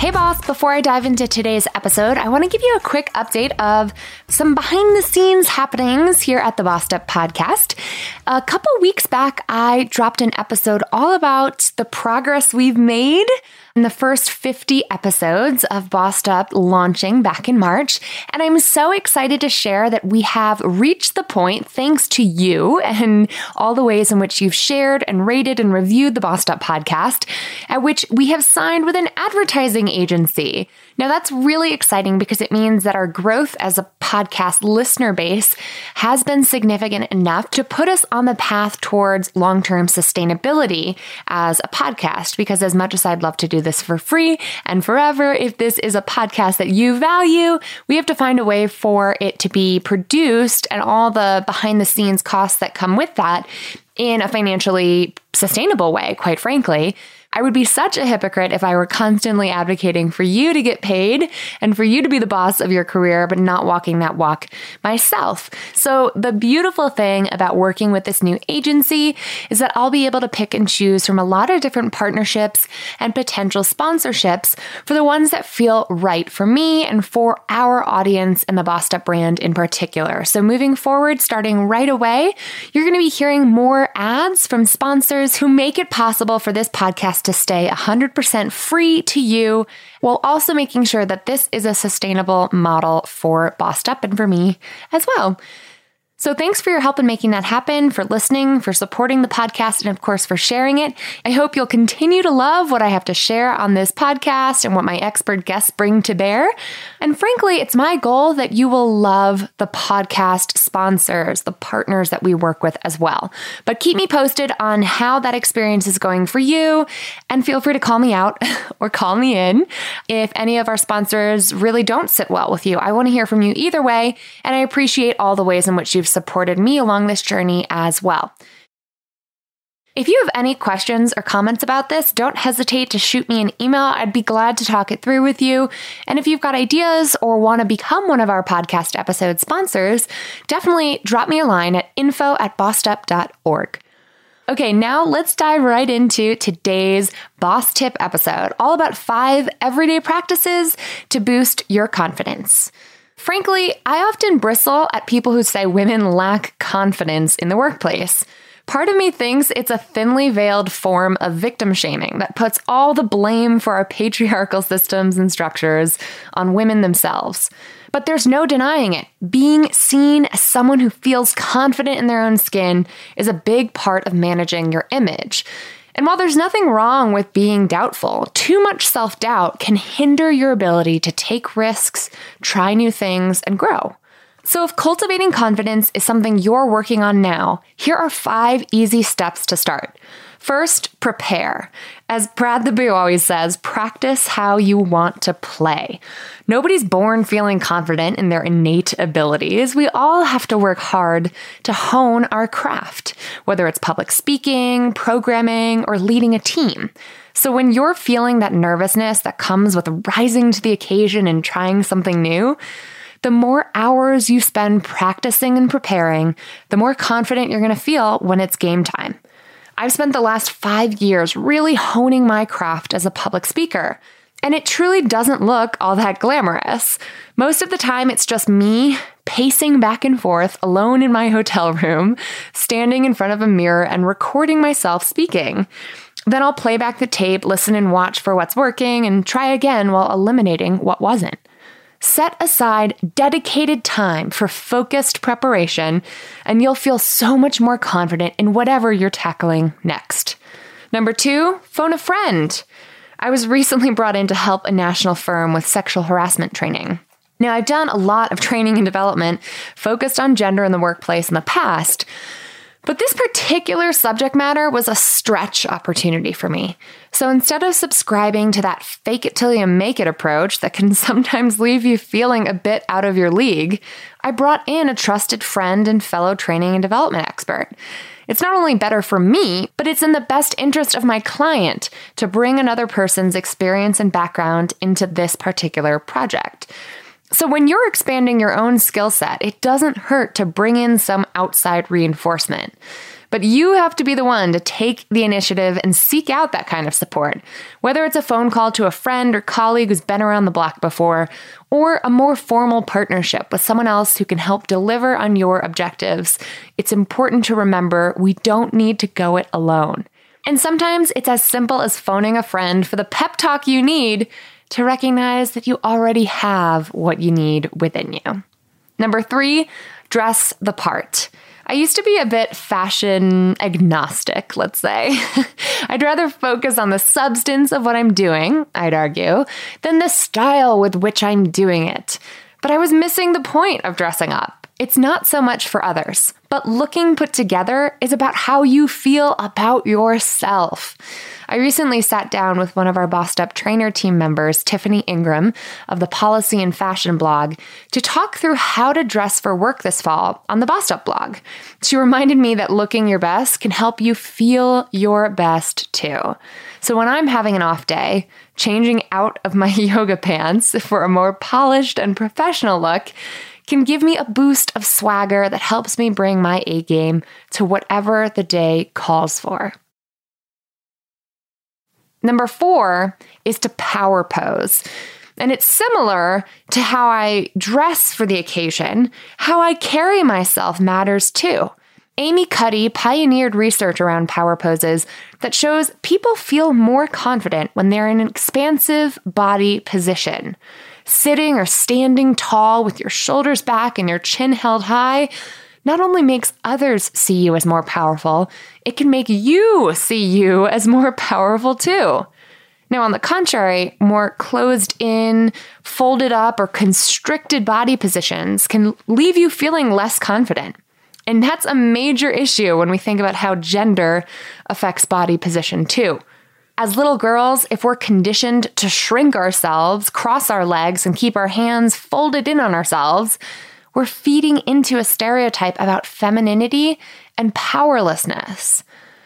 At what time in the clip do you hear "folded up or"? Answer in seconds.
405.84-406.66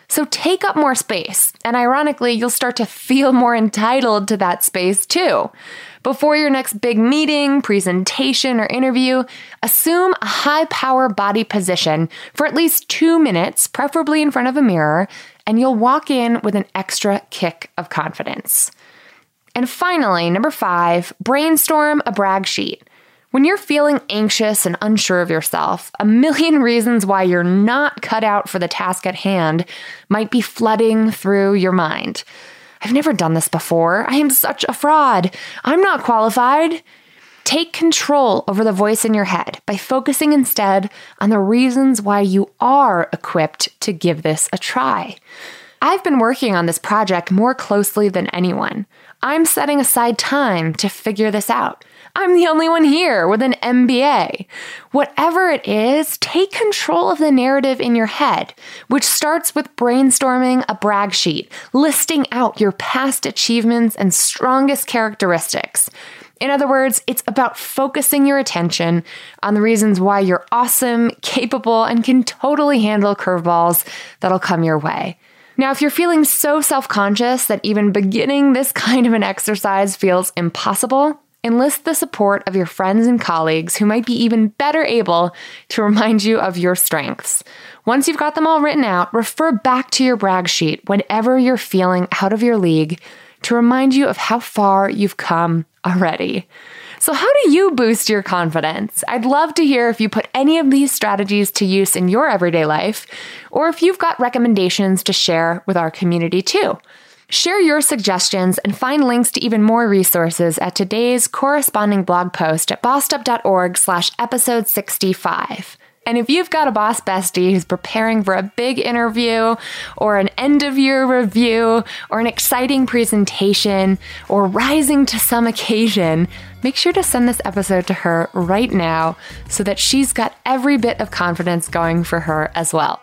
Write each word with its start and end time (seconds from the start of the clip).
So 0.08 0.26
take 0.26 0.64
up 0.64 0.76
more 0.76 0.94
space, 0.94 1.52
and 1.64 1.76
ironically, 1.76 2.32
you'll 2.32 2.50
start 2.50 2.76
to 2.76 2.86
feel 2.86 3.32
more 3.32 3.56
entitled 3.56 4.28
to 4.28 4.36
that 4.36 4.62
space 4.62 5.06
too. 5.06 5.50
Before 6.02 6.36
your 6.36 6.50
next 6.50 6.74
big 6.74 6.98
meeting, 6.98 7.62
presentation, 7.62 8.60
or 8.60 8.66
interview, 8.66 9.24
assume 9.62 10.14
a 10.20 10.26
high 10.26 10.66
power 10.66 11.08
body 11.08 11.42
position 11.42 12.10
for 12.34 12.46
at 12.46 12.54
least 12.54 12.88
two 12.88 13.18
minutes, 13.18 13.66
preferably 13.66 14.20
in 14.20 14.30
front 14.30 14.46
of 14.46 14.56
a 14.56 14.62
mirror, 14.62 15.08
and 15.46 15.58
you'll 15.58 15.74
walk 15.74 16.10
in 16.10 16.40
with 16.42 16.54
an 16.54 16.66
extra 16.74 17.22
kick 17.30 17.70
of 17.78 17.88
confidence. 17.88 18.70
And 19.54 19.68
finally, 19.68 20.28
number 20.30 20.50
five, 20.50 21.12
brainstorm 21.20 22.02
a 22.04 22.12
brag 22.12 22.46
sheet. 22.46 22.88
When 23.34 23.44
you're 23.44 23.56
feeling 23.56 24.00
anxious 24.10 24.64
and 24.64 24.78
unsure 24.80 25.20
of 25.20 25.28
yourself, 25.28 25.90
a 25.98 26.04
million 26.04 26.62
reasons 26.62 27.04
why 27.04 27.24
you're 27.24 27.42
not 27.42 28.00
cut 28.00 28.22
out 28.22 28.48
for 28.48 28.60
the 28.60 28.68
task 28.68 29.06
at 29.06 29.16
hand 29.16 29.64
might 30.08 30.30
be 30.30 30.40
flooding 30.40 31.10
through 31.10 31.54
your 31.54 31.72
mind. 31.72 32.22
I've 32.80 32.92
never 32.92 33.12
done 33.12 33.34
this 33.34 33.48
before. 33.48 34.08
I 34.08 34.18
am 34.18 34.30
such 34.30 34.64
a 34.68 34.72
fraud. 34.72 35.34
I'm 35.64 35.80
not 35.80 36.04
qualified. 36.04 36.84
Take 37.42 37.72
control 37.72 38.44
over 38.46 38.62
the 38.62 38.70
voice 38.70 39.04
in 39.04 39.14
your 39.14 39.24
head 39.24 39.60
by 39.66 39.78
focusing 39.78 40.32
instead 40.32 40.88
on 41.18 41.30
the 41.30 41.40
reasons 41.40 42.00
why 42.00 42.20
you 42.20 42.52
are 42.60 43.08
equipped 43.12 43.80
to 43.80 43.92
give 43.92 44.22
this 44.22 44.48
a 44.52 44.58
try. 44.58 45.16
I've 45.82 46.04
been 46.04 46.20
working 46.20 46.54
on 46.54 46.66
this 46.66 46.78
project 46.78 47.32
more 47.32 47.52
closely 47.52 48.08
than 48.08 48.28
anyone. 48.28 48.86
I'm 49.22 49.44
setting 49.44 49.80
aside 49.80 50.18
time 50.18 50.72
to 50.74 50.88
figure 50.88 51.32
this 51.32 51.50
out. 51.50 51.84
I'm 52.16 52.36
the 52.36 52.46
only 52.46 52.68
one 52.68 52.84
here 52.84 53.26
with 53.26 53.42
an 53.42 53.54
MBA. 53.54 54.46
Whatever 54.92 55.50
it 55.50 55.66
is, 55.66 56.16
take 56.18 56.52
control 56.52 57.10
of 57.10 57.18
the 57.18 57.32
narrative 57.32 57.80
in 57.80 57.96
your 57.96 58.06
head, 58.06 58.54
which 58.86 59.02
starts 59.02 59.52
with 59.52 59.74
brainstorming 59.74 60.64
a 60.68 60.76
brag 60.76 61.12
sheet, 61.12 61.50
listing 61.72 62.26
out 62.30 62.60
your 62.60 62.70
past 62.70 63.26
achievements 63.26 63.96
and 63.96 64.14
strongest 64.14 64.86
characteristics. 64.86 65.90
In 66.40 66.50
other 66.50 66.68
words, 66.68 67.02
it's 67.08 67.24
about 67.26 67.58
focusing 67.58 68.26
your 68.26 68.38
attention 68.38 69.02
on 69.42 69.54
the 69.54 69.60
reasons 69.60 70.00
why 70.00 70.20
you're 70.20 70.46
awesome, 70.52 71.10
capable, 71.20 71.82
and 71.82 72.04
can 72.04 72.22
totally 72.22 72.80
handle 72.80 73.16
curveballs 73.16 73.84
that'll 74.20 74.38
come 74.38 74.62
your 74.62 74.78
way. 74.78 75.18
Now, 75.56 75.72
if 75.72 75.80
you're 75.80 75.90
feeling 75.90 76.24
so 76.24 76.60
self 76.60 76.86
conscious 76.88 77.46
that 77.46 77.60
even 77.64 77.92
beginning 77.92 78.52
this 78.52 78.70
kind 78.72 79.06
of 79.06 79.14
an 79.14 79.24
exercise 79.24 79.96
feels 79.96 80.32
impossible, 80.36 81.20
Enlist 81.44 81.84
the 81.84 81.92
support 81.92 82.42
of 82.46 82.56
your 82.56 82.64
friends 82.64 83.06
and 83.06 83.20
colleagues 83.20 83.76
who 83.76 83.84
might 83.84 84.06
be 84.06 84.14
even 84.14 84.48
better 84.48 84.82
able 84.82 85.34
to 85.68 85.82
remind 85.82 86.24
you 86.24 86.40
of 86.40 86.56
your 86.56 86.74
strengths. 86.74 87.44
Once 87.84 88.08
you've 88.08 88.16
got 88.16 88.34
them 88.34 88.46
all 88.46 88.62
written 88.62 88.82
out, 88.82 89.12
refer 89.12 89.52
back 89.52 89.90
to 89.90 90.02
your 90.02 90.16
brag 90.16 90.48
sheet 90.48 90.80
whenever 90.88 91.38
you're 91.38 91.58
feeling 91.58 92.08
out 92.22 92.32
of 92.32 92.42
your 92.42 92.56
league 92.56 92.98
to 93.42 93.54
remind 93.54 93.94
you 93.94 94.06
of 94.06 94.16
how 94.16 94.38
far 94.38 94.88
you've 94.88 95.18
come 95.18 95.66
already. 95.84 96.48
So, 96.98 97.12
how 97.12 97.30
do 97.44 97.50
you 97.50 97.72
boost 97.72 98.08
your 98.08 98.22
confidence? 98.22 99.04
I'd 99.06 99.26
love 99.26 99.52
to 99.56 99.66
hear 99.66 99.90
if 99.90 100.00
you 100.00 100.08
put 100.08 100.28
any 100.32 100.58
of 100.58 100.70
these 100.70 100.90
strategies 100.90 101.50
to 101.52 101.66
use 101.66 101.94
in 101.94 102.08
your 102.08 102.26
everyday 102.26 102.64
life, 102.64 103.06
or 103.50 103.68
if 103.68 103.82
you've 103.82 103.98
got 103.98 104.18
recommendations 104.18 105.02
to 105.02 105.12
share 105.12 105.62
with 105.66 105.76
our 105.76 105.90
community 105.90 106.40
too. 106.40 106.78
Share 107.34 107.60
your 107.60 107.80
suggestions 107.80 108.58
and 108.58 108.76
find 108.76 109.02
links 109.02 109.32
to 109.32 109.44
even 109.44 109.60
more 109.60 109.88
resources 109.88 110.56
at 110.58 110.76
today's 110.76 111.26
corresponding 111.26 112.04
blog 112.04 112.32
post 112.32 112.70
at 112.70 112.80
bossedup.org 112.80 113.76
slash 113.76 114.12
episode 114.20 114.68
65. 114.68 115.76
And 116.06 116.16
if 116.16 116.30
you've 116.30 116.48
got 116.48 116.68
a 116.68 116.70
boss 116.70 117.00
bestie 117.00 117.50
who's 117.50 117.64
preparing 117.64 118.22
for 118.22 118.34
a 118.34 118.52
big 118.56 118.78
interview 118.78 119.56
or 119.96 120.18
an 120.18 120.28
end 120.38 120.62
of 120.62 120.78
year 120.78 121.06
review 121.06 121.82
or 122.08 122.20
an 122.20 122.28
exciting 122.28 122.86
presentation 122.86 123.98
or 124.28 124.46
rising 124.46 125.04
to 125.06 125.18
some 125.18 125.48
occasion, 125.48 126.28
make 126.62 126.76
sure 126.76 126.92
to 126.92 127.02
send 127.02 127.28
this 127.28 127.40
episode 127.44 127.88
to 127.88 127.94
her 127.94 128.30
right 128.32 128.70
now 128.70 129.16
so 129.48 129.64
that 129.64 129.80
she's 129.80 130.12
got 130.12 130.36
every 130.46 130.76
bit 130.76 131.00
of 131.00 131.10
confidence 131.10 131.68
going 131.68 132.04
for 132.04 132.20
her 132.20 132.52
as 132.54 132.72
well. 132.72 133.02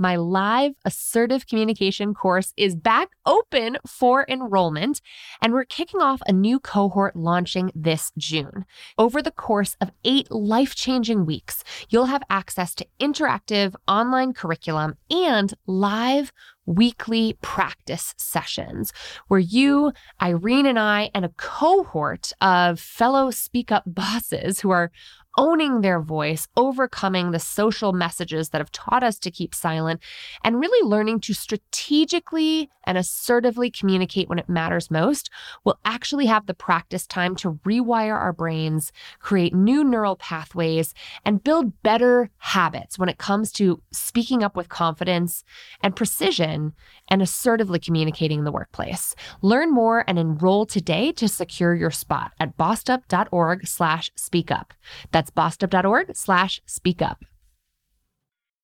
my 0.00 0.16
live 0.16 0.72
assertive 0.84 1.46
communication 1.46 2.14
course, 2.14 2.52
is 2.56 2.74
back 2.74 3.10
open 3.26 3.76
for 3.86 4.24
enrollment, 4.28 5.00
and 5.42 5.52
we're 5.52 5.64
kicking 5.64 6.00
off 6.00 6.20
a 6.26 6.32
new 6.32 6.58
cohort 6.58 7.14
launching 7.14 7.70
this 7.74 8.10
June. 8.16 8.64
Over 8.98 9.22
the 9.22 9.30
course 9.30 9.76
of 9.80 9.90
eight 10.04 10.30
life 10.30 10.74
changing 10.74 11.26
weeks, 11.26 11.62
you'll 11.90 12.06
have 12.06 12.22
access 12.30 12.74
to 12.76 12.86
interactive 12.98 13.74
online 13.86 14.32
curriculum 14.32 14.96
and 15.10 15.54
live 15.66 16.32
weekly 16.66 17.36
practice 17.42 18.14
sessions 18.16 18.92
where 19.28 19.40
you, 19.40 19.92
Irene, 20.22 20.66
and 20.66 20.78
I, 20.78 21.10
and 21.14 21.24
a 21.24 21.32
cohort 21.36 22.32
of 22.40 22.78
fellow 22.78 23.30
Speak 23.30 23.72
Up 23.72 23.82
bosses 23.86 24.60
who 24.60 24.70
are 24.70 24.92
owning 25.36 25.80
their 25.80 26.00
voice, 26.00 26.48
overcoming 26.56 27.30
the 27.30 27.38
social 27.38 27.92
messages 27.92 28.50
that 28.50 28.60
have 28.60 28.72
taught 28.72 29.02
us 29.02 29.18
to 29.18 29.30
keep 29.30 29.54
silent, 29.54 29.89
and 30.44 30.60
really 30.60 30.86
learning 30.86 31.20
to 31.20 31.34
strategically 31.34 32.68
and 32.84 32.96
assertively 32.96 33.70
communicate 33.70 34.28
when 34.28 34.38
it 34.38 34.48
matters 34.48 34.90
most, 34.90 35.30
will 35.64 35.78
actually 35.84 36.26
have 36.26 36.46
the 36.46 36.54
practice 36.54 37.06
time 37.06 37.36
to 37.36 37.60
rewire 37.64 38.14
our 38.14 38.32
brains, 38.32 38.92
create 39.18 39.54
new 39.54 39.84
neural 39.84 40.16
pathways, 40.16 40.94
and 41.24 41.44
build 41.44 41.82
better 41.82 42.30
habits 42.38 42.98
when 42.98 43.08
it 43.08 43.18
comes 43.18 43.52
to 43.52 43.82
speaking 43.92 44.42
up 44.42 44.56
with 44.56 44.68
confidence 44.68 45.44
and 45.82 45.94
precision 45.96 46.72
and 47.08 47.22
assertively 47.22 47.78
communicating 47.78 48.40
in 48.40 48.44
the 48.44 48.52
workplace. 48.52 49.14
Learn 49.42 49.72
more 49.72 50.04
and 50.06 50.18
enroll 50.18 50.66
today 50.66 51.12
to 51.12 51.28
secure 51.28 51.74
your 51.74 51.90
spot 51.90 52.32
at 52.40 52.56
bossedup.org 52.56 53.66
slash 53.66 54.10
speak 54.16 54.50
up. 54.50 54.74
That's 55.12 55.30
bossedup.org 55.30 56.16
slash 56.16 56.60
speak 56.66 57.02
up. 57.02 57.24